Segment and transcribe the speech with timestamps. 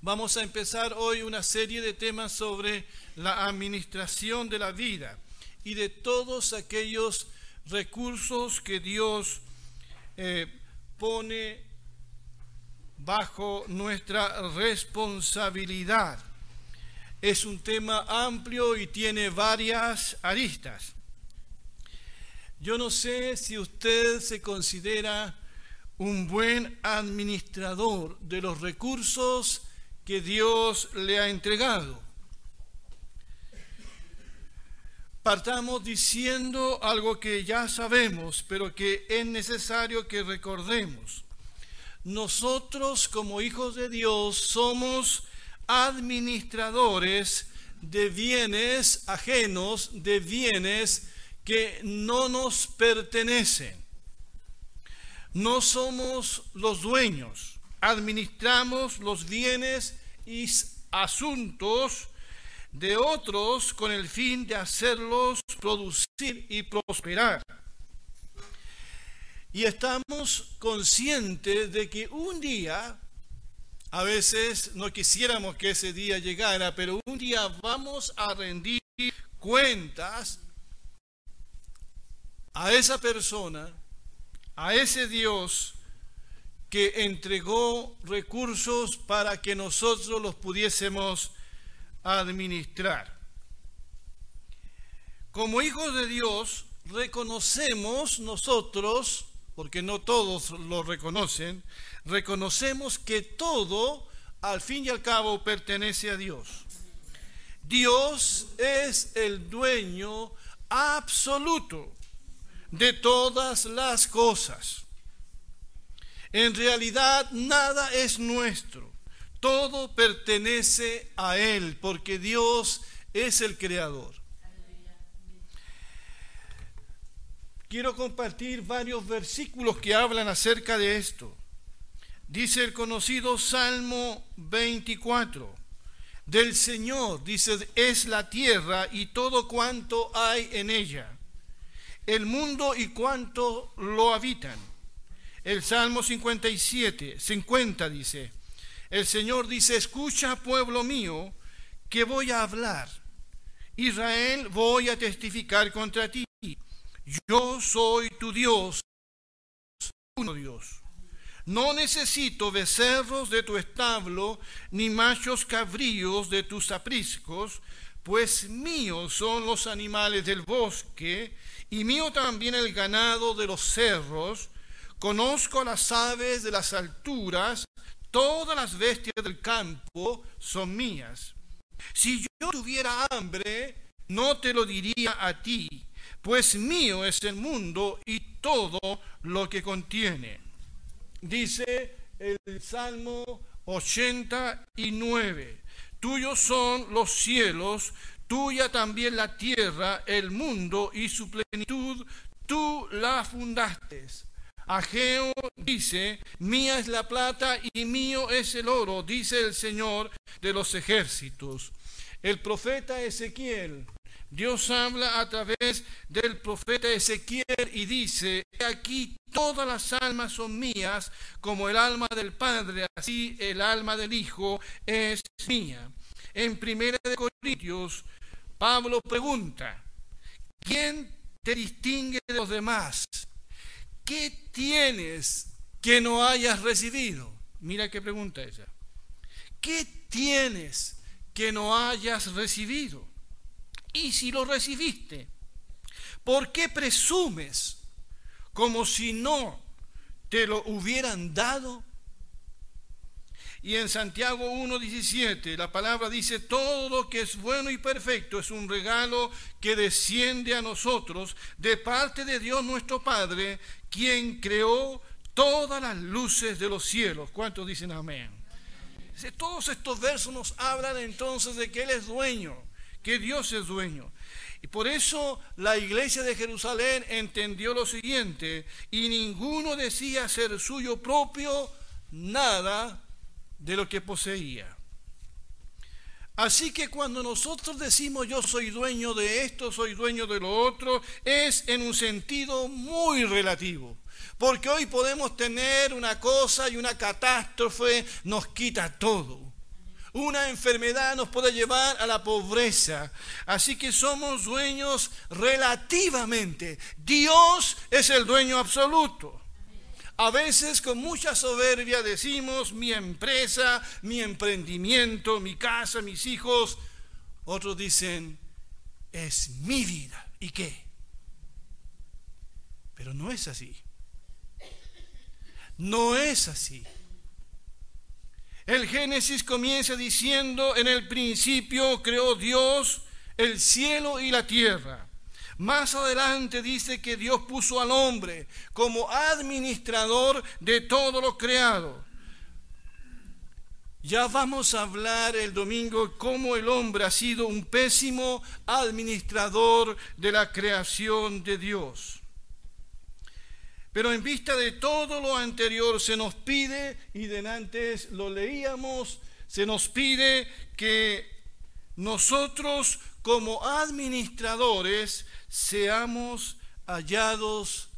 [0.00, 5.18] Vamos a empezar hoy una serie de temas sobre la administración de la vida
[5.64, 7.26] y de todos aquellos
[7.66, 9.40] recursos que Dios
[10.16, 10.46] eh,
[10.98, 11.60] pone
[12.98, 16.22] bajo nuestra responsabilidad.
[17.20, 20.92] Es un tema amplio y tiene varias aristas.
[22.60, 25.36] Yo no sé si usted se considera
[25.96, 29.62] un buen administrador de los recursos
[30.08, 32.00] que Dios le ha entregado.
[35.22, 41.24] Partamos diciendo algo que ya sabemos, pero que es necesario que recordemos.
[42.04, 45.24] Nosotros como hijos de Dios somos
[45.66, 47.48] administradores
[47.82, 51.08] de bienes ajenos, de bienes
[51.44, 53.76] que no nos pertenecen.
[55.34, 60.46] No somos los dueños administramos los bienes y
[60.90, 62.08] asuntos
[62.72, 67.42] de otros con el fin de hacerlos producir y prosperar.
[69.52, 72.98] Y estamos conscientes de que un día,
[73.90, 78.80] a veces no quisiéramos que ese día llegara, pero un día vamos a rendir
[79.38, 80.40] cuentas
[82.52, 83.72] a esa persona,
[84.54, 85.77] a ese Dios
[86.70, 91.30] que entregó recursos para que nosotros los pudiésemos
[92.02, 93.16] administrar.
[95.30, 101.62] Como hijos de Dios, reconocemos nosotros, porque no todos lo reconocen,
[102.04, 104.06] reconocemos que todo,
[104.40, 106.48] al fin y al cabo, pertenece a Dios.
[107.62, 110.32] Dios es el dueño
[110.68, 111.92] absoluto
[112.70, 114.87] de todas las cosas.
[116.32, 118.92] En realidad nada es nuestro,
[119.40, 122.82] todo pertenece a Él, porque Dios
[123.14, 124.14] es el creador.
[127.68, 131.34] Quiero compartir varios versículos que hablan acerca de esto.
[132.26, 135.54] Dice el conocido Salmo 24,
[136.26, 141.10] del Señor, dice, es la tierra y todo cuanto hay en ella,
[142.06, 144.67] el mundo y cuanto lo habitan
[145.48, 148.30] el Salmo 57, 50 dice,
[148.90, 151.32] el Señor dice, escucha pueblo mío,
[151.88, 152.86] que voy a hablar.
[153.74, 156.26] Israel, voy a testificar contra ti.
[157.26, 158.82] Yo soy tu Dios,
[160.18, 160.82] uno Dios.
[161.46, 164.38] No necesito becerros de tu establo,
[164.70, 167.62] ni machos cabríos de tus apriscos,
[168.02, 171.34] pues míos son los animales del bosque,
[171.70, 174.50] y mío también el ganado de los cerros,
[174.98, 177.64] Conozco las aves de las alturas,
[178.10, 181.34] todas las bestias del campo son mías.
[181.94, 183.76] Si yo tuviera hambre,
[184.08, 185.68] no te lo diría a ti,
[186.20, 188.80] pues mío es el mundo y todo
[189.22, 190.40] lo que contiene.
[191.20, 193.24] Dice el Salmo
[193.66, 195.60] 89,
[196.00, 197.92] tuyos son los cielos,
[198.26, 202.04] tuya también la tierra, el mundo y su plenitud,
[202.46, 204.27] tú la fundaste.
[204.68, 210.10] Ageo dice, mía es la plata y mío es el oro, dice el Señor
[210.42, 211.72] de los ejércitos.
[212.22, 213.86] El profeta Ezequiel,
[214.30, 221.10] Dios habla a través del profeta Ezequiel y dice, aquí todas las almas son mías,
[221.40, 225.90] como el alma del Padre, así el alma del Hijo es mía.
[226.34, 228.04] En Primera de Corintios,
[228.58, 229.82] Pablo pregunta,
[230.60, 231.10] ¿quién
[231.42, 233.06] te distingue de los demás?
[234.08, 235.52] ¿Qué tienes
[235.82, 237.30] que no hayas recibido?
[237.60, 238.66] Mira qué pregunta ella.
[239.60, 240.96] ¿Qué tienes
[241.34, 243.06] que no hayas recibido?
[243.92, 245.28] Y si lo recibiste,
[246.24, 247.82] ¿por qué presumes
[248.54, 249.60] como si no
[250.30, 251.84] te lo hubieran dado?
[253.60, 258.50] Y en Santiago 1.17 la palabra dice, todo lo que es bueno y perfecto es
[258.50, 259.30] un regalo
[259.60, 263.58] que desciende a nosotros de parte de Dios nuestro Padre,
[263.90, 265.02] quien creó
[265.34, 267.30] todas las luces de los cielos.
[267.30, 268.30] ¿Cuántos dicen amén?
[269.36, 272.56] Todos estos versos nos hablan entonces de que Él es dueño,
[273.02, 274.12] que Dios es dueño.
[274.62, 281.02] Y por eso la iglesia de Jerusalén entendió lo siguiente, y ninguno decía ser suyo
[281.02, 281.70] propio
[282.12, 283.02] nada
[283.58, 284.77] de lo que poseía.
[286.38, 291.02] Así que cuando nosotros decimos yo soy dueño de esto, soy dueño de lo otro,
[291.24, 293.96] es en un sentido muy relativo.
[294.38, 299.52] Porque hoy podemos tener una cosa y una catástrofe nos quita todo.
[300.12, 303.10] Una enfermedad nos puede llevar a la pobreza.
[303.44, 306.78] Así que somos dueños relativamente.
[306.98, 309.42] Dios es el dueño absoluto.
[310.18, 316.76] A veces con mucha soberbia decimos mi empresa, mi emprendimiento, mi casa, mis hijos.
[317.44, 318.36] Otros dicen,
[319.12, 320.28] es mi vida.
[320.40, 320.84] ¿Y qué?
[322.96, 323.76] Pero no es así.
[325.76, 326.84] No es así.
[328.66, 333.02] El Génesis comienza diciendo, en el principio creó Dios
[333.36, 335.07] el cielo y la tierra.
[335.58, 342.04] Más adelante dice que Dios puso al hombre como administrador de todo lo creado.
[344.00, 350.30] Ya vamos a hablar el domingo cómo el hombre ha sido un pésimo administrador de
[350.30, 352.20] la creación de Dios.
[353.92, 359.18] Pero en vista de todo lo anterior se nos pide, y de antes lo leíamos,
[359.48, 360.46] se nos pide
[360.76, 361.28] que
[361.96, 367.90] nosotros como administradores seamos hallados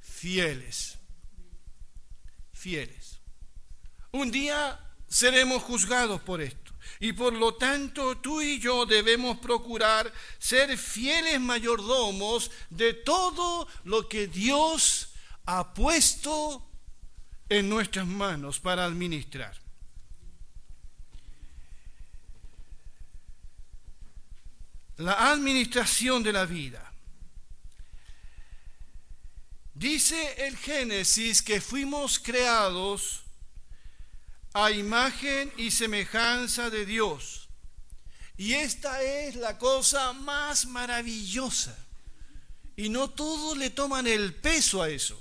[0.00, 0.96] fieles.
[2.54, 3.20] Fieles.
[4.12, 6.72] Un día seremos juzgados por esto.
[7.00, 14.08] Y por lo tanto tú y yo debemos procurar ser fieles mayordomos de todo lo
[14.08, 15.10] que Dios
[15.44, 16.66] ha puesto
[17.50, 19.67] en nuestras manos para administrar.
[24.98, 26.92] La administración de la vida.
[29.72, 33.22] Dice el Génesis que fuimos creados
[34.54, 37.48] a imagen y semejanza de Dios.
[38.36, 41.78] Y esta es la cosa más maravillosa.
[42.74, 45.20] Y no todos le toman el peso a eso.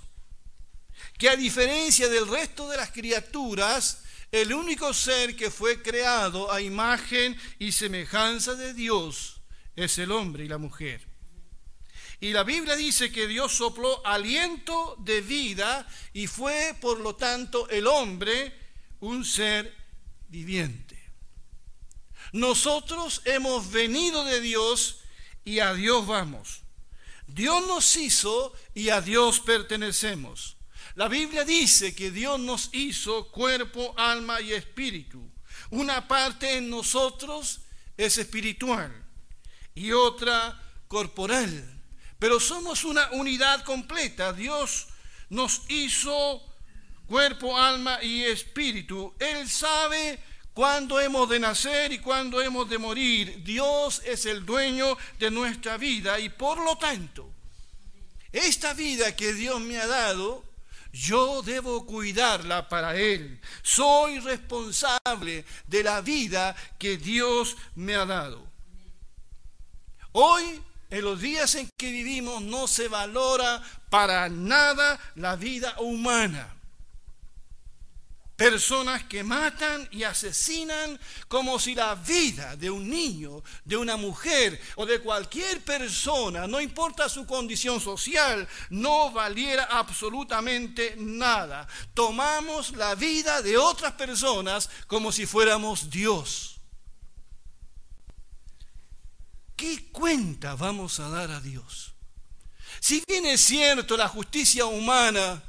[1.20, 4.02] Que a diferencia del resto de las criaturas,
[4.32, 9.37] el único ser que fue creado a imagen y semejanza de Dios
[9.78, 11.08] es el hombre y la mujer.
[12.20, 17.70] Y la Biblia dice que Dios sopló aliento de vida y fue, por lo tanto,
[17.70, 18.54] el hombre
[19.00, 19.74] un ser
[20.28, 20.98] viviente.
[22.34, 25.00] Nosotros hemos venido de Dios
[25.46, 26.64] y a Dios vamos.
[27.28, 30.58] Dios nos hizo y a Dios pertenecemos.
[30.96, 35.32] La Biblia dice que Dios nos hizo cuerpo, alma y espíritu.
[35.70, 37.62] Una parte en nosotros
[37.96, 39.07] es espiritual
[39.78, 41.64] y otra corporal.
[42.18, 44.34] Pero somos una unidad completa.
[44.34, 44.88] Dios
[45.30, 46.42] nos hizo
[47.06, 49.14] cuerpo, alma y espíritu.
[49.20, 50.20] Él sabe
[50.54, 53.44] cuándo hemos de nacer y cuándo hemos de morir.
[53.44, 57.32] Dios es el dueño de nuestra vida y por lo tanto,
[58.32, 60.44] esta vida que Dios me ha dado,
[60.92, 63.40] yo debo cuidarla para Él.
[63.62, 68.47] Soy responsable de la vida que Dios me ha dado.
[70.20, 70.60] Hoy
[70.90, 76.56] en los días en que vivimos no se valora para nada la vida humana.
[78.36, 84.60] Personas que matan y asesinan como si la vida de un niño, de una mujer
[84.76, 91.68] o de cualquier persona, no importa su condición social, no valiera absolutamente nada.
[91.94, 96.57] Tomamos la vida de otras personas como si fuéramos Dios.
[99.58, 101.94] ¿Qué cuenta vamos a dar a Dios?
[102.80, 105.44] Si bien es cierto, la justicia humana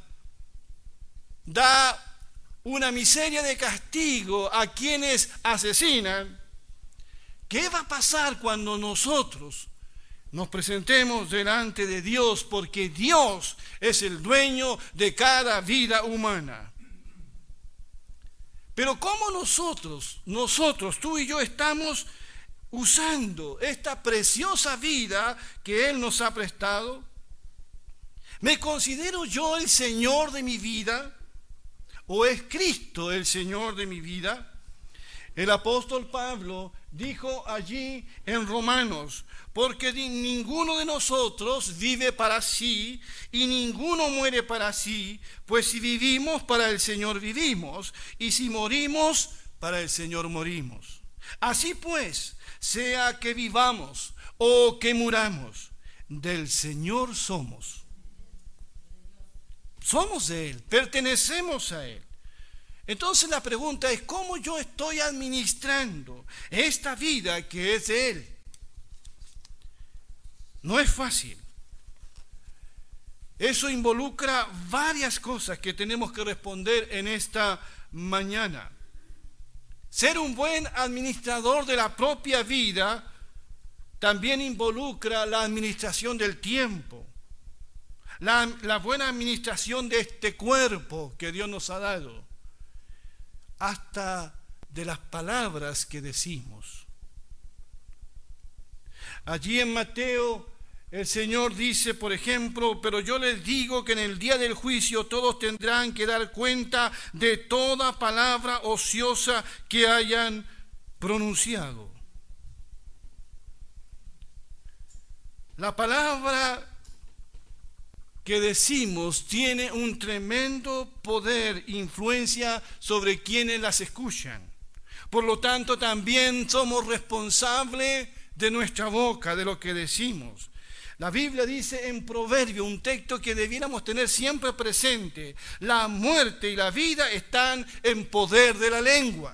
[1.44, 2.04] da
[2.64, 6.40] una miseria de castigo a quienes asesinan,
[7.48, 9.68] ¿qué va a pasar cuando nosotros
[10.32, 16.72] nos presentemos delante de Dios porque Dios es el dueño de cada vida humana?
[18.74, 22.06] Pero ¿cómo nosotros, nosotros, tú y yo estamos
[22.70, 27.04] usando esta preciosa vida que Él nos ha prestado?
[28.40, 31.16] ¿Me considero yo el Señor de mi vida?
[32.06, 34.54] ¿O es Cristo el Señor de mi vida?
[35.34, 43.46] El apóstol Pablo dijo allí en Romanos, porque ninguno de nosotros vive para sí y
[43.46, 49.80] ninguno muere para sí, pues si vivimos para el Señor vivimos y si morimos para
[49.80, 51.02] el Señor morimos.
[51.40, 55.70] Así pues, sea que vivamos o que muramos,
[56.08, 57.84] del Señor somos.
[59.80, 62.02] Somos de Él, pertenecemos a Él.
[62.86, 68.36] Entonces la pregunta es, ¿cómo yo estoy administrando esta vida que es de Él?
[70.62, 71.38] No es fácil.
[73.38, 77.60] Eso involucra varias cosas que tenemos que responder en esta
[77.92, 78.70] mañana.
[79.90, 83.04] Ser un buen administrador de la propia vida
[83.98, 87.06] también involucra la administración del tiempo,
[88.20, 92.24] la, buena administración de este cuerpo que Dios nos ha dado,
[93.58, 94.34] hasta
[94.68, 96.86] de las palabras que decimos.
[99.24, 100.57] Allí en Mateo
[100.90, 105.04] el Señor dice, por ejemplo, pero yo les digo que en el día del juicio
[105.04, 110.46] todos tendrán que dar cuenta de toda palabra ociosa que hayan
[110.98, 111.90] pronunciado.
[115.58, 116.66] La palabra
[118.24, 124.48] que decimos tiene un tremendo poder, influencia sobre quienes las escuchan.
[125.10, 130.50] Por lo tanto, también somos responsables de nuestra boca, de lo que decimos.
[130.98, 136.56] La Biblia dice en Proverbio, un texto que debiéramos tener siempre presente, la muerte y
[136.56, 139.32] la vida están en poder de la lengua.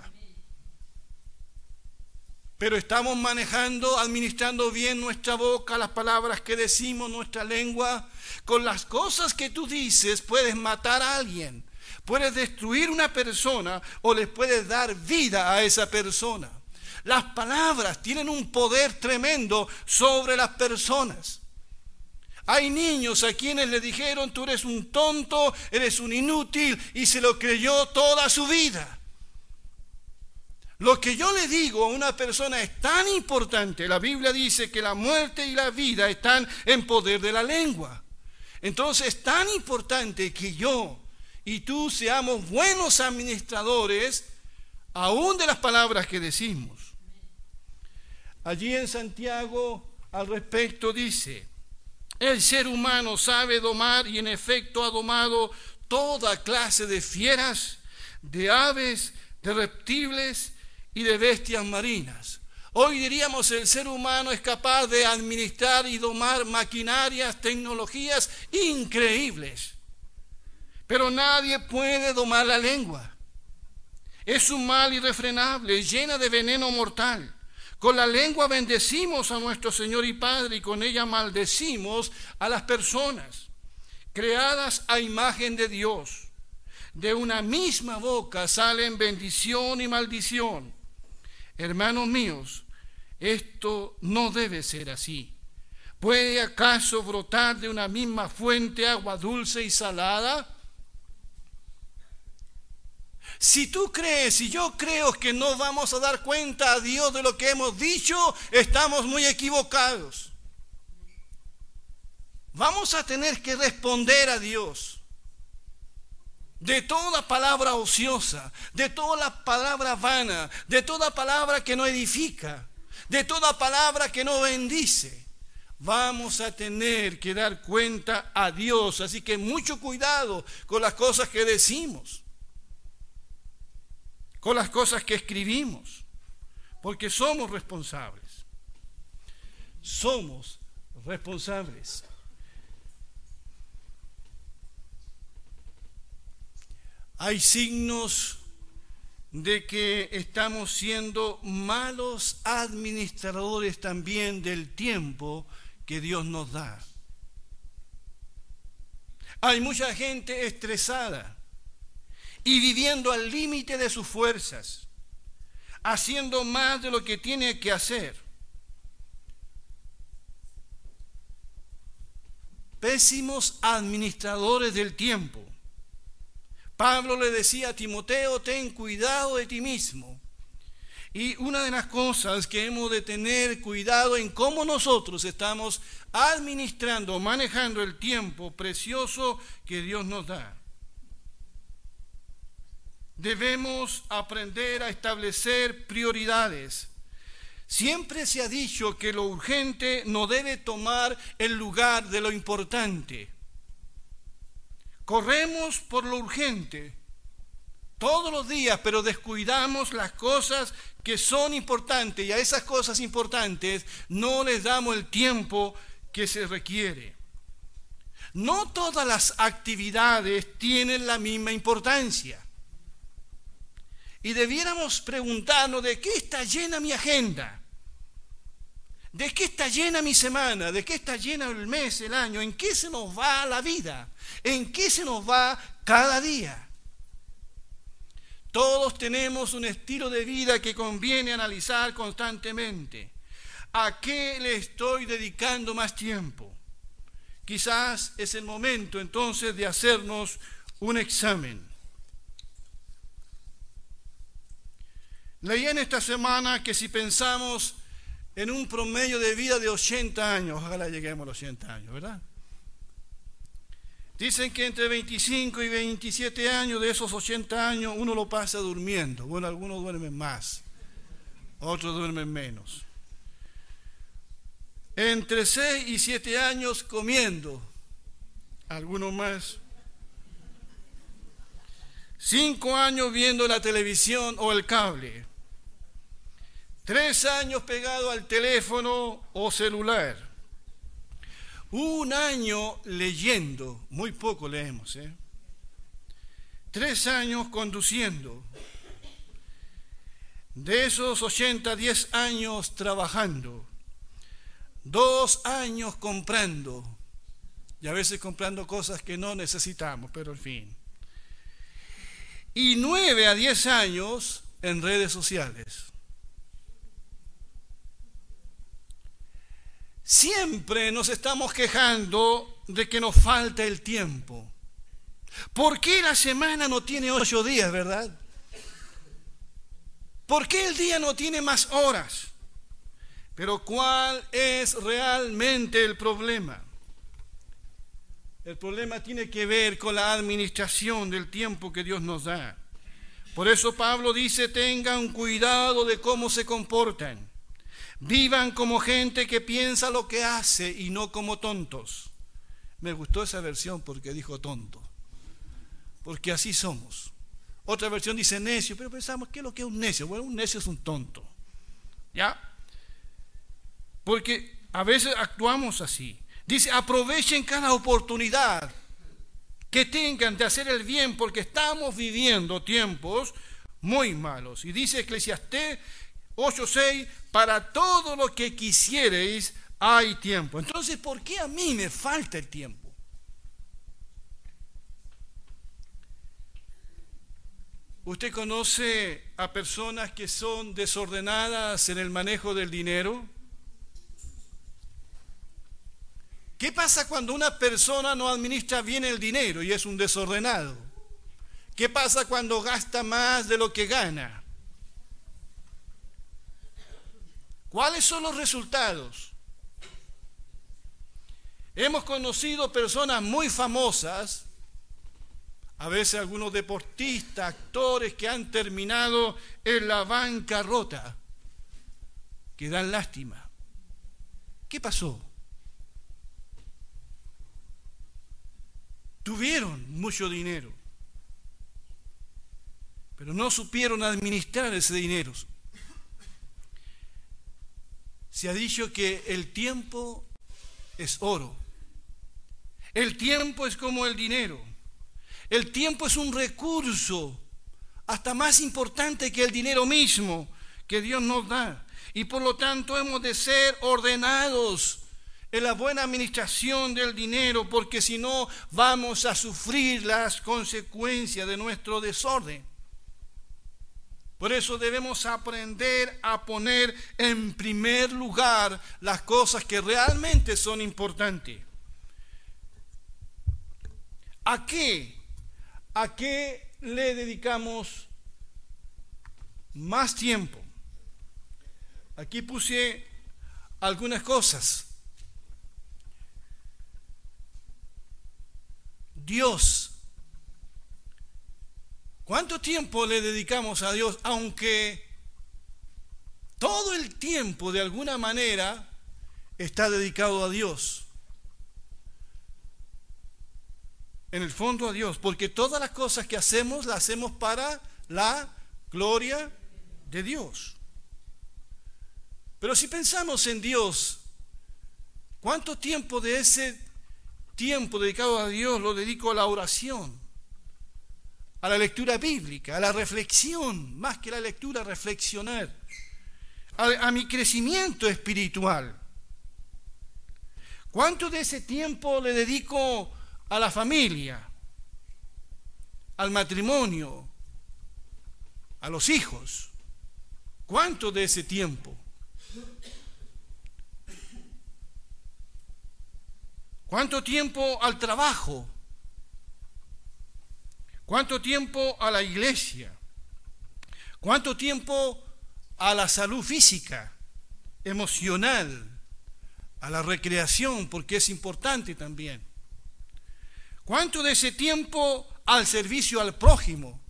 [2.59, 8.11] Pero estamos manejando, administrando bien nuestra boca, las palabras que decimos, nuestra lengua.
[8.44, 11.64] Con las cosas que tú dices puedes matar a alguien,
[12.04, 16.50] puedes destruir una persona o les puedes dar vida a esa persona.
[17.04, 21.40] Las palabras tienen un poder tremendo sobre las personas.
[22.46, 27.20] Hay niños a quienes le dijeron, tú eres un tonto, eres un inútil, y se
[27.20, 28.98] lo creyó toda su vida.
[30.78, 33.88] Lo que yo le digo a una persona es tan importante.
[33.88, 38.02] La Biblia dice que la muerte y la vida están en poder de la lengua.
[38.60, 40.98] Entonces es tan importante que yo
[41.44, 44.24] y tú seamos buenos administradores
[44.94, 46.80] aún de las palabras que decimos.
[48.42, 51.46] Allí en Santiago al respecto dice,
[52.18, 55.50] el ser humano sabe domar y en efecto ha domado
[55.88, 57.78] toda clase de fieras,
[58.23, 60.52] de aves, de reptiles
[60.94, 62.40] y de bestias marinas.
[62.73, 69.75] Hoy diríamos el ser humano es capaz de administrar y domar maquinarias, tecnologías increíbles.
[70.87, 73.16] Pero nadie puede domar la lengua.
[74.26, 77.33] Es un mal irrefrenable, llena de veneno mortal.
[77.84, 82.62] Con la lengua bendecimos a nuestro Señor y Padre y con ella maldecimos a las
[82.62, 83.50] personas
[84.10, 86.28] creadas a imagen de Dios.
[86.94, 90.72] De una misma boca salen bendición y maldición.
[91.58, 92.64] Hermanos míos,
[93.20, 95.36] esto no debe ser así.
[96.00, 100.53] ¿Puede acaso brotar de una misma fuente agua dulce y salada?
[103.44, 107.22] Si tú crees y yo creo que no vamos a dar cuenta a Dios de
[107.22, 108.16] lo que hemos dicho,
[108.50, 110.32] estamos muy equivocados.
[112.54, 115.02] Vamos a tener que responder a Dios
[116.58, 122.66] de toda palabra ociosa, de toda palabra vana, de toda palabra que no edifica,
[123.10, 125.22] de toda palabra que no bendice.
[125.80, 129.02] Vamos a tener que dar cuenta a Dios.
[129.02, 132.23] Así que mucho cuidado con las cosas que decimos
[134.44, 136.04] con las cosas que escribimos,
[136.82, 138.44] porque somos responsables.
[139.80, 140.60] Somos
[141.06, 142.04] responsables.
[147.16, 148.40] Hay signos
[149.30, 155.46] de que estamos siendo malos administradores también del tiempo
[155.86, 156.84] que Dios nos da.
[159.40, 161.34] Hay mucha gente estresada
[162.44, 164.86] y viviendo al límite de sus fuerzas,
[165.82, 168.14] haciendo más de lo que tiene que hacer.
[172.78, 175.42] Pésimos administradores del tiempo.
[176.76, 180.20] Pablo le decía a Timoteo, ten cuidado de ti mismo.
[181.14, 185.80] Y una de las cosas que hemos de tener cuidado en cómo nosotros estamos
[186.12, 190.63] administrando, manejando el tiempo precioso que Dios nos da.
[193.16, 196.88] Debemos aprender a establecer prioridades.
[197.66, 203.30] Siempre se ha dicho que lo urgente no debe tomar el lugar de lo importante.
[205.04, 206.94] Corremos por lo urgente
[207.99, 213.87] todos los días, pero descuidamos las cosas que son importantes y a esas cosas importantes
[214.09, 215.75] no les damos el tiempo
[216.12, 217.14] que se requiere.
[218.35, 222.43] No todas las actividades tienen la misma importancia.
[224.24, 227.60] Y debiéramos preguntarnos de qué está llena mi agenda,
[229.12, 232.54] de qué está llena mi semana, de qué está llena el mes, el año, en
[232.54, 234.08] qué se nos va la vida,
[234.42, 236.66] en qué se nos va cada día.
[238.50, 243.10] Todos tenemos un estilo de vida que conviene analizar constantemente.
[243.74, 246.50] ¿A qué le estoy dedicando más tiempo?
[247.44, 250.38] Quizás es el momento entonces de hacernos
[250.80, 251.73] un examen.
[255.44, 257.74] Leí en esta semana que si pensamos
[258.34, 262.22] en un promedio de vida de 80 años, ojalá lleguemos a los 80 años, ¿verdad?
[264.16, 269.26] Dicen que entre 25 y 27 años de esos 80 años uno lo pasa durmiendo.
[269.26, 270.64] Bueno, algunos duermen más,
[271.58, 272.86] otros duermen menos.
[274.96, 277.60] Entre 6 y 7 años comiendo,
[278.70, 279.58] algunos más.
[282.16, 285.33] 5 años viendo la televisión o el cable.
[286.84, 290.34] 3 años pegado al teléfono o celular
[291.76, 295.12] un año leyendo, muy poco leemos, ¿eh?
[296.70, 298.44] Tres años conduciendo.
[300.54, 303.66] De esos 80, 10 años trabajando.
[304.84, 306.84] Dos años comprando.
[307.80, 310.76] Y a veces comprando cosas que no necesitamos, pero en fin.
[312.54, 315.93] Y nueve a 10 años en redes sociales.
[320.04, 324.52] Siempre nos estamos quejando de que nos falta el tiempo.
[325.54, 328.11] ¿Por qué la semana no tiene ocho días, verdad?
[330.26, 332.28] ¿Por qué el día no tiene más horas?
[333.34, 336.62] Pero ¿cuál es realmente el problema?
[338.44, 342.59] El problema tiene que ver con la administración del tiempo que Dios nos da.
[343.35, 347.34] Por eso Pablo dice, tengan cuidado de cómo se comportan.
[348.06, 352.10] Vivan como gente que piensa lo que hace y no como tontos.
[352.82, 354.82] Me gustó esa versión porque dijo tonto.
[356.02, 357.12] Porque así somos.
[357.64, 360.06] Otra versión dice necio, pero pensamos, ¿qué es lo que es un necio?
[360.06, 361.26] Bueno, un necio es un tonto.
[362.12, 362.38] ¿Ya?
[364.04, 366.20] Porque a veces actuamos así.
[366.44, 368.70] Dice, aprovechen cada oportunidad
[369.70, 373.32] que tengan de hacer el bien porque estamos viviendo tiempos
[373.80, 374.66] muy malos.
[374.66, 375.78] Y dice Eclesiastés
[376.37, 380.59] 8.6, para todo lo que quisierais hay tiempo.
[380.59, 382.85] Entonces, ¿por qué a mí me falta el tiempo?
[388.07, 393.27] ¿Usted conoce a personas que son desordenadas en el manejo del dinero?
[396.59, 400.77] ¿Qué pasa cuando una persona no administra bien el dinero y es un desordenado?
[401.75, 404.43] ¿Qué pasa cuando gasta más de lo que gana?
[407.74, 409.32] ¿Cuáles son los resultados?
[411.74, 414.44] Hemos conocido personas muy famosas,
[415.78, 421.16] a veces algunos deportistas, actores que han terminado en la bancarrota,
[422.56, 423.50] que dan lástima.
[424.68, 425.20] ¿Qué pasó?
[429.24, 430.72] Tuvieron mucho dinero,
[433.16, 435.32] pero no supieron administrar ese dinero
[438.35, 440.25] se ha dicho que el tiempo
[440.99, 441.55] es oro.
[442.92, 444.61] El tiempo es como el dinero.
[445.49, 447.40] El tiempo es un recurso
[448.09, 450.49] hasta más importante que el dinero mismo
[450.88, 451.87] que Dios nos da.
[452.12, 454.99] Y por lo tanto hemos de ser ordenados
[455.53, 461.57] en la buena administración del dinero, porque si no vamos a sufrir las consecuencias de
[461.57, 462.66] nuestro desorden.
[464.38, 471.61] Por eso debemos aprender a poner en primer lugar las cosas que realmente son importantes.
[474.44, 475.16] ¿A qué?
[475.94, 478.09] ¿A qué le dedicamos
[479.73, 480.61] más tiempo?
[482.16, 483.07] Aquí puse
[483.81, 484.87] algunas cosas.
[489.14, 489.93] Dios
[492.24, 494.18] ¿Cuánto tiempo le dedicamos a Dios?
[494.22, 495.04] Aunque
[496.58, 498.88] todo el tiempo de alguna manera
[499.58, 501.04] está dedicado a Dios.
[504.32, 508.48] En el fondo a Dios, porque todas las cosas que hacemos las hacemos para la
[508.90, 509.50] gloria
[510.10, 510.76] de Dios.
[512.58, 514.20] Pero si pensamos en Dios,
[515.40, 516.80] ¿cuánto tiempo de ese
[517.54, 520.23] tiempo dedicado a Dios lo dedico a la oración?
[521.64, 525.74] A la lectura bíblica, a la reflexión, más que la lectura, reflexionar,
[526.77, 529.00] a, mi crecimiento espiritual.
[530.90, 533.11] ¿Cuánto de ese tiempo le dedico
[533.48, 534.46] a la familia,
[536.18, 537.27] al matrimonio,
[538.83, 539.70] a los hijos.
[540.66, 541.96] ¿Cuánto de ese tiempo?
[546.87, 548.68] ¿Cuánto tiempo al trabajo?
[551.06, 552.96] ¿Cuánto tiempo a la iglesia?
[554.20, 555.22] ¿Cuánto tiempo
[555.76, 557.12] a la salud física,
[557.84, 558.90] emocional,
[559.80, 562.42] a la recreación, porque es importante también?
[563.84, 567.02] ¿Cuánto de ese tiempo al servicio al prójimo?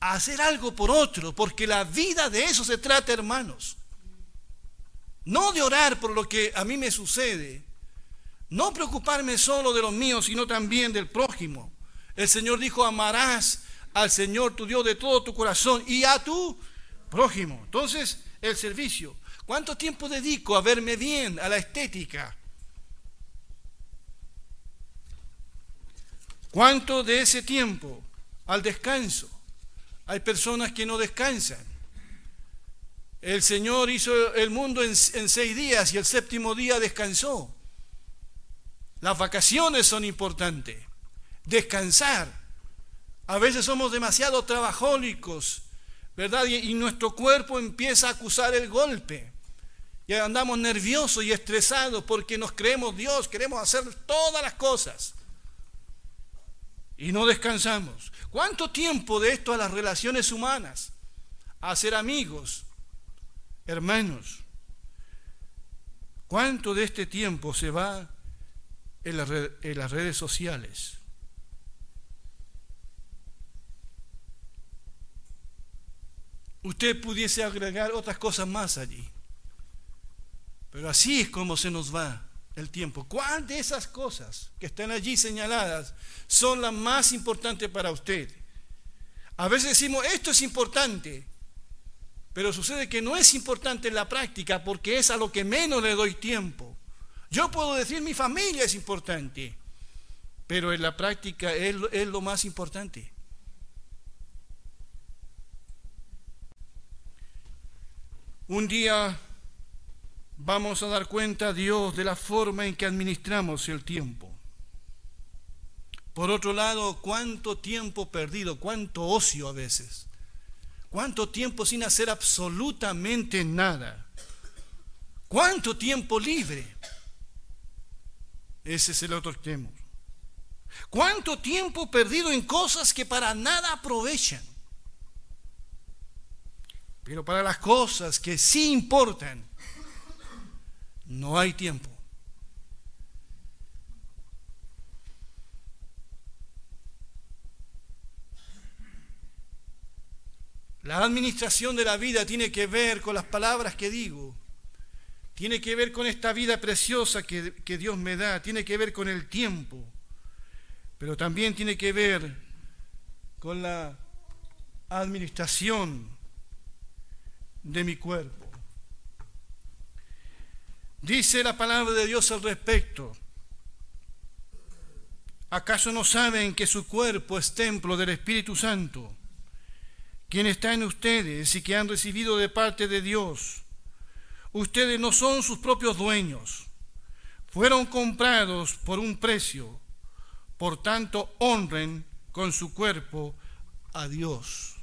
[0.00, 3.76] A hacer algo por otro, porque la vida de eso se trata, hermanos.
[5.26, 7.66] No de orar por lo que a mí me sucede,
[8.48, 11.75] no preocuparme solo de los míos, sino también del prójimo.
[12.16, 16.58] El Señor dijo, amarás al Señor tu Dios de todo tu corazón y a tu
[17.10, 17.60] prójimo.
[17.64, 19.14] Entonces, el servicio.
[19.44, 22.34] ¿Cuánto tiempo dedico a verme bien, a la estética?
[26.50, 28.02] ¿Cuánto de ese tiempo
[28.46, 29.30] al descanso?
[30.06, 31.64] Hay personas que no descansan.
[33.20, 37.54] El Señor hizo el mundo en, en seis días y el séptimo día descansó.
[39.00, 40.85] Las vacaciones son importantes
[41.46, 42.28] descansar.
[43.26, 45.62] A veces somos demasiado trabajólicos,
[46.16, 46.44] ¿verdad?
[46.44, 49.32] Y, nuestro cuerpo empieza a acusar el golpe.
[50.06, 55.14] Y andamos nerviosos y estresados porque nos creemos Dios, queremos hacer todas las cosas.
[56.96, 58.12] Y no descansamos.
[58.30, 60.92] ¿Cuánto tiempo de esto a las relaciones humanas?
[61.60, 62.64] A ser amigos,
[63.66, 64.40] hermanos.
[66.28, 68.08] ¿Cuánto de este tiempo se va
[69.02, 69.20] en,
[69.62, 70.98] en las redes sociales?
[76.66, 79.08] Usted pudiese agregar otras cosas más allí.
[80.70, 83.04] Pero así es como se nos va el tiempo.
[83.04, 85.94] ¿Cuál de esas cosas que están allí señaladas
[86.26, 88.28] son las más importantes para usted?
[89.36, 91.24] A veces decimos, esto es importante,
[92.32, 95.82] pero sucede que no es importante en la práctica porque es a lo que menos
[95.82, 96.76] le doy tiempo.
[97.30, 99.56] Yo puedo decir, mi familia es importante,
[100.48, 103.15] pero en la práctica es, es lo más importante.
[108.48, 109.18] Un día
[110.36, 114.32] vamos a dar cuenta a Dios de la forma en que administramos el tiempo.
[116.14, 120.06] Por otro lado, cuánto tiempo perdido, cuánto ocio a veces,
[120.90, 124.06] cuánto tiempo sin hacer absolutamente nada,
[125.26, 126.76] cuánto tiempo libre.
[128.62, 129.72] Ese es el otro extremo.
[130.88, 134.42] Cuánto tiempo perdido en cosas que para nada aprovechan.
[137.06, 139.44] Pero para las cosas que sí importan,
[141.06, 141.88] no hay tiempo.
[150.82, 154.34] La administración de la vida tiene que ver con las palabras que digo,
[155.36, 159.08] tiene que ver con esta vida preciosa que, Dios me da, tiene que ver con
[159.08, 159.80] el tiempo,
[160.98, 162.34] pero también tiene que ver
[163.38, 163.96] con la
[164.88, 166.15] administración
[167.66, 168.46] de mi cuerpo.
[171.02, 173.12] Dice la palabra de Dios al respecto.
[175.50, 179.14] ¿Acaso no saben que su cuerpo es templo del Espíritu Santo,
[180.28, 183.62] quien está en ustedes y que han recibido de parte de Dios?
[184.52, 186.66] Ustedes no son sus propios dueños,
[187.48, 189.80] fueron comprados por un precio,
[190.56, 193.34] por tanto honren con su cuerpo
[193.92, 194.75] a Dios.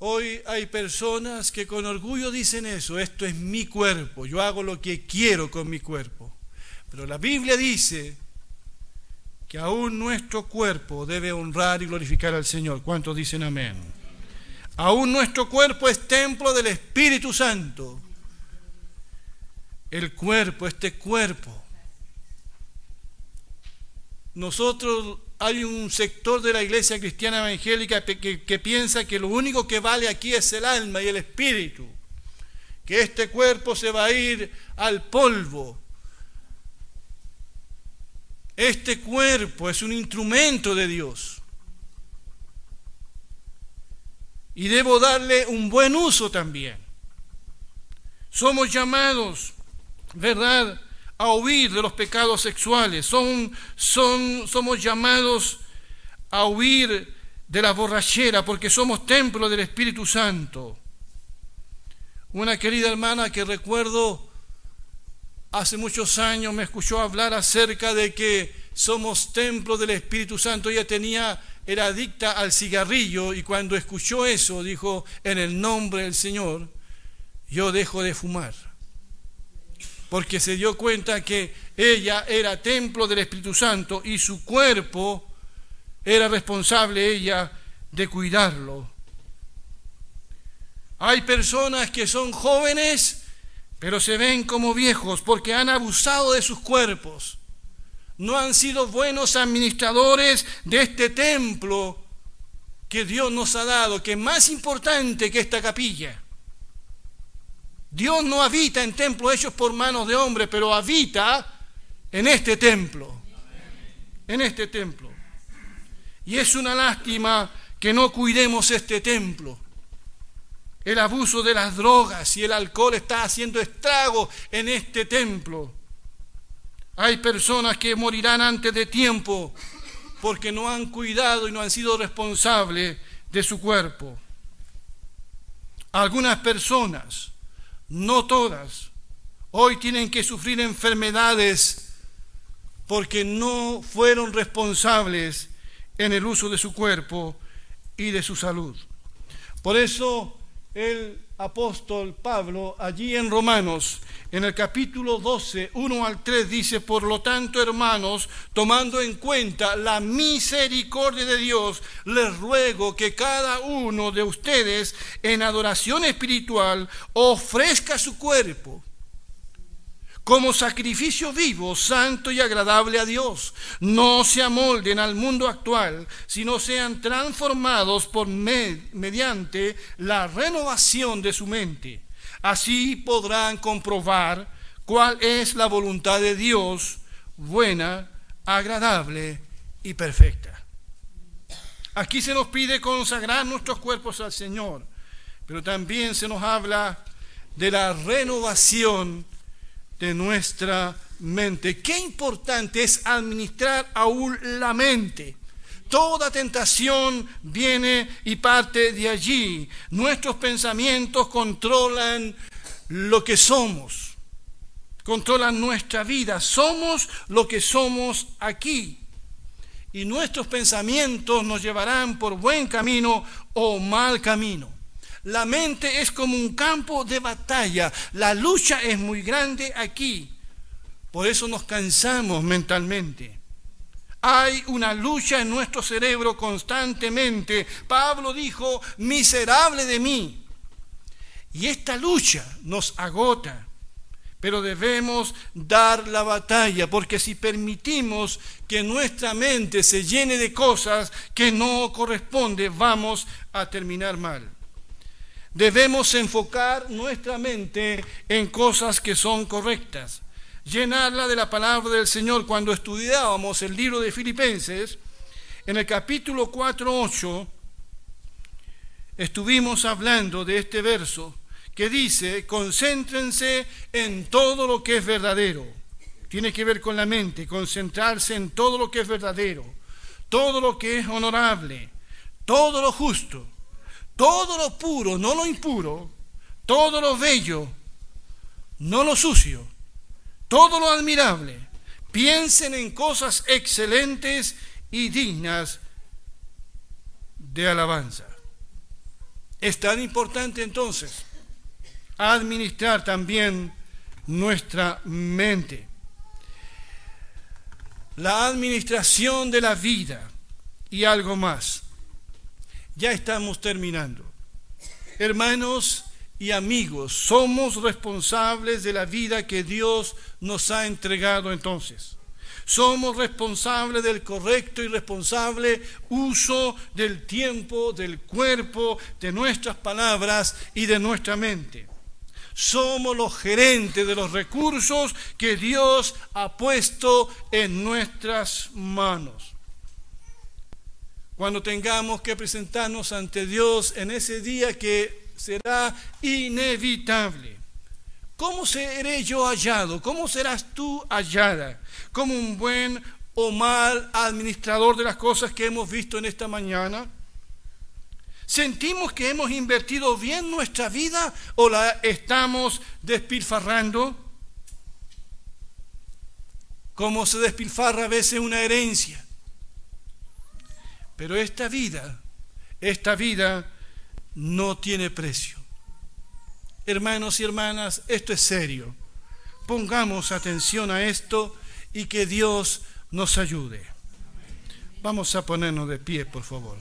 [0.00, 4.80] Hoy hay personas que con orgullo dicen eso, esto es mi cuerpo, yo hago lo
[4.80, 6.32] que quiero con mi cuerpo.
[6.90, 8.16] Pero la Biblia dice
[9.48, 12.82] que aún nuestro cuerpo debe honrar y glorificar al Señor.
[12.82, 13.76] ¿Cuántos dicen amén?
[14.76, 18.00] Aún nuestro cuerpo es templo del Espíritu Santo.
[19.90, 21.64] El cuerpo, este cuerpo.
[24.34, 29.78] Nosotros hay un sector de la iglesia cristiana evangélica que, piensa que lo único que
[29.78, 31.86] vale aquí es el alma y el espíritu,
[32.84, 35.78] que este cuerpo se va a ir al polvo.
[38.56, 41.40] Este cuerpo es un instrumento de Dios.
[44.56, 46.76] Y debo darle un buen uso también.
[48.28, 49.52] Somos llamados,
[50.14, 50.80] ¿verdad?,
[51.18, 55.58] a huir de los pecados sexuales, son, son, somos llamados
[56.30, 57.14] a huir
[57.48, 60.78] de la borrachera porque somos templo del Espíritu Santo.
[62.32, 64.30] Una querida hermana que recuerdo
[65.50, 70.70] hace muchos años me escuchó hablar acerca de que somos templo del Espíritu Santo.
[70.70, 76.14] Ella tenía era adicta al cigarrillo y cuando escuchó eso dijo, en el nombre del
[76.14, 76.66] Señor,
[77.46, 78.54] yo dejo de fumar.
[80.08, 85.28] Porque se dio cuenta que ella era templo del Espíritu Santo y su cuerpo
[86.04, 87.52] era responsable ella
[87.92, 88.90] de cuidarlo.
[90.98, 93.24] Hay personas que son jóvenes,
[93.78, 97.38] pero se ven como viejos porque han abusado de sus cuerpos.
[98.16, 102.02] No han sido buenos administradores de este templo
[102.88, 106.20] que Dios nos ha dado, que es más importante que esta capilla.
[107.90, 111.46] Dios no habita en templos hechos por manos de hombres, pero habita
[112.12, 113.22] en este templo.
[114.26, 115.10] En este templo.
[116.26, 119.58] Y es una lástima que no cuidemos este templo.
[120.84, 125.72] El abuso de las drogas y el alcohol está haciendo estrago en este templo.
[126.96, 129.54] Hay personas que morirán antes de tiempo
[130.20, 132.98] porque no han cuidado y no han sido responsables
[133.30, 134.18] de su cuerpo.
[135.92, 137.32] Algunas personas,
[137.88, 138.90] no todas,
[139.50, 141.94] hoy tienen que sufrir enfermedades
[142.86, 145.50] porque no fueron responsables
[145.98, 147.36] en el uso de su cuerpo
[147.96, 148.76] y de su salud.
[149.62, 150.38] Por eso
[150.74, 154.00] el apóstol Pablo allí en Romanos,
[154.30, 159.76] en el capítulo 12, 1 al 3, dice, por lo tanto, hermanos, tomando en cuenta
[159.76, 167.98] la misericordia de Dios, les ruego que cada uno de ustedes en adoración espiritual ofrezca
[167.98, 168.82] su cuerpo
[170.28, 173.54] como sacrificio vivo, santo y agradable a Dios.
[173.80, 181.46] No se amolden al mundo actual, sino sean transformados por mediante la renovación de su
[181.46, 182.02] mente.
[182.42, 184.52] Así podrán comprobar
[184.84, 186.98] cuál es la voluntad de Dios,
[187.38, 188.10] buena,
[188.44, 189.40] agradable
[189.82, 190.62] y perfecta.
[191.94, 194.86] Aquí se nos pide consagrar nuestros cuerpos al Señor,
[195.46, 197.02] pero también se nos habla
[197.56, 199.24] de la renovación
[199.98, 201.80] de nuestra mente.
[201.80, 205.36] Qué importante es administrar aún la mente.
[205.88, 209.68] Toda tentación viene y parte de allí.
[209.90, 212.36] Nuestros pensamientos controlan
[212.88, 214.16] lo que somos,
[215.02, 216.40] controlan nuestra vida.
[216.40, 219.00] Somos lo que somos aquí.
[219.92, 224.77] Y nuestros pensamientos nos llevarán por buen camino o mal camino.
[225.24, 227.92] La mente es como un campo de batalla.
[228.12, 230.30] La lucha es muy grande aquí.
[231.10, 233.38] Por eso nos cansamos mentalmente.
[234.20, 237.66] Hay una lucha en nuestro cerebro constantemente.
[237.86, 240.44] Pablo dijo, miserable de mí.
[241.52, 243.66] Y esta lucha nos agota.
[244.40, 251.12] Pero debemos dar la batalla, porque si permitimos que nuestra mente se llene de cosas
[251.34, 254.57] que no corresponden, vamos a terminar mal
[255.54, 260.22] debemos enfocar nuestra mente en cosas que son correctas,
[260.64, 262.46] llenarla de la palabra del Señor.
[262.46, 264.98] Cuando estudiábamos el libro de Filipenses,
[265.66, 267.46] en el capítulo 4.8,
[269.16, 271.34] estuvimos hablando de este verso
[271.74, 275.66] que dice, concéntrense en todo lo que es verdadero.
[276.28, 279.64] Tiene que ver con la mente, concentrarse en todo lo que es verdadero,
[280.28, 281.88] todo lo que es honorable,
[282.44, 283.46] todo lo justo
[284.18, 286.10] todo lo puro, no lo impuro,
[286.66, 287.68] todo lo bello,
[288.80, 289.64] no lo sucio,
[290.48, 291.68] todo lo admirable.
[292.10, 294.56] Piensen en cosas excelentes
[294.90, 295.78] y dignas
[297.36, 298.26] de alabanza.
[299.60, 301.24] Es tan importante entonces
[302.16, 303.72] administrar también
[304.26, 305.86] nuestra mente.
[308.16, 310.28] La administración de la vida
[310.90, 311.84] y algo más
[312.98, 314.24] ya estamos terminando.
[315.20, 316.04] Hermanos
[316.38, 322.16] y amigos, somos responsables de la vida que Dios nos ha entregado entonces.
[322.64, 330.86] Somos responsables del correcto y responsable uso del tiempo, del cuerpo, de nuestras palabras y
[330.86, 331.86] de nuestra mente.
[332.52, 339.57] Somos los gerentes de los recursos que Dios ha puesto en nuestras manos
[341.38, 347.56] cuando tengamos que presentarnos ante Dios en ese día que será inevitable.
[348.36, 350.02] ¿Cómo seré yo hallado?
[350.02, 351.80] ¿Cómo serás tú hallada?
[352.10, 353.00] ¿Como un buen
[353.34, 357.06] o mal administrador de las cosas que hemos visto en esta mañana?
[358.44, 364.16] ¿Sentimos que hemos invertido bien nuestra vida o la estamos despilfarrando?
[366.94, 369.24] Como se despilfarra a veces una herencia
[371.18, 372.20] Pero esta vida,
[372.80, 373.68] esta vida
[374.36, 375.58] no tiene precio.
[376.86, 378.94] Hermanos y hermanas, esto es serio.
[379.66, 381.54] Pongamos atención a esto
[381.92, 383.84] y que Dios nos ayude.
[385.02, 386.78] Vamos a ponernos de pie, por favor.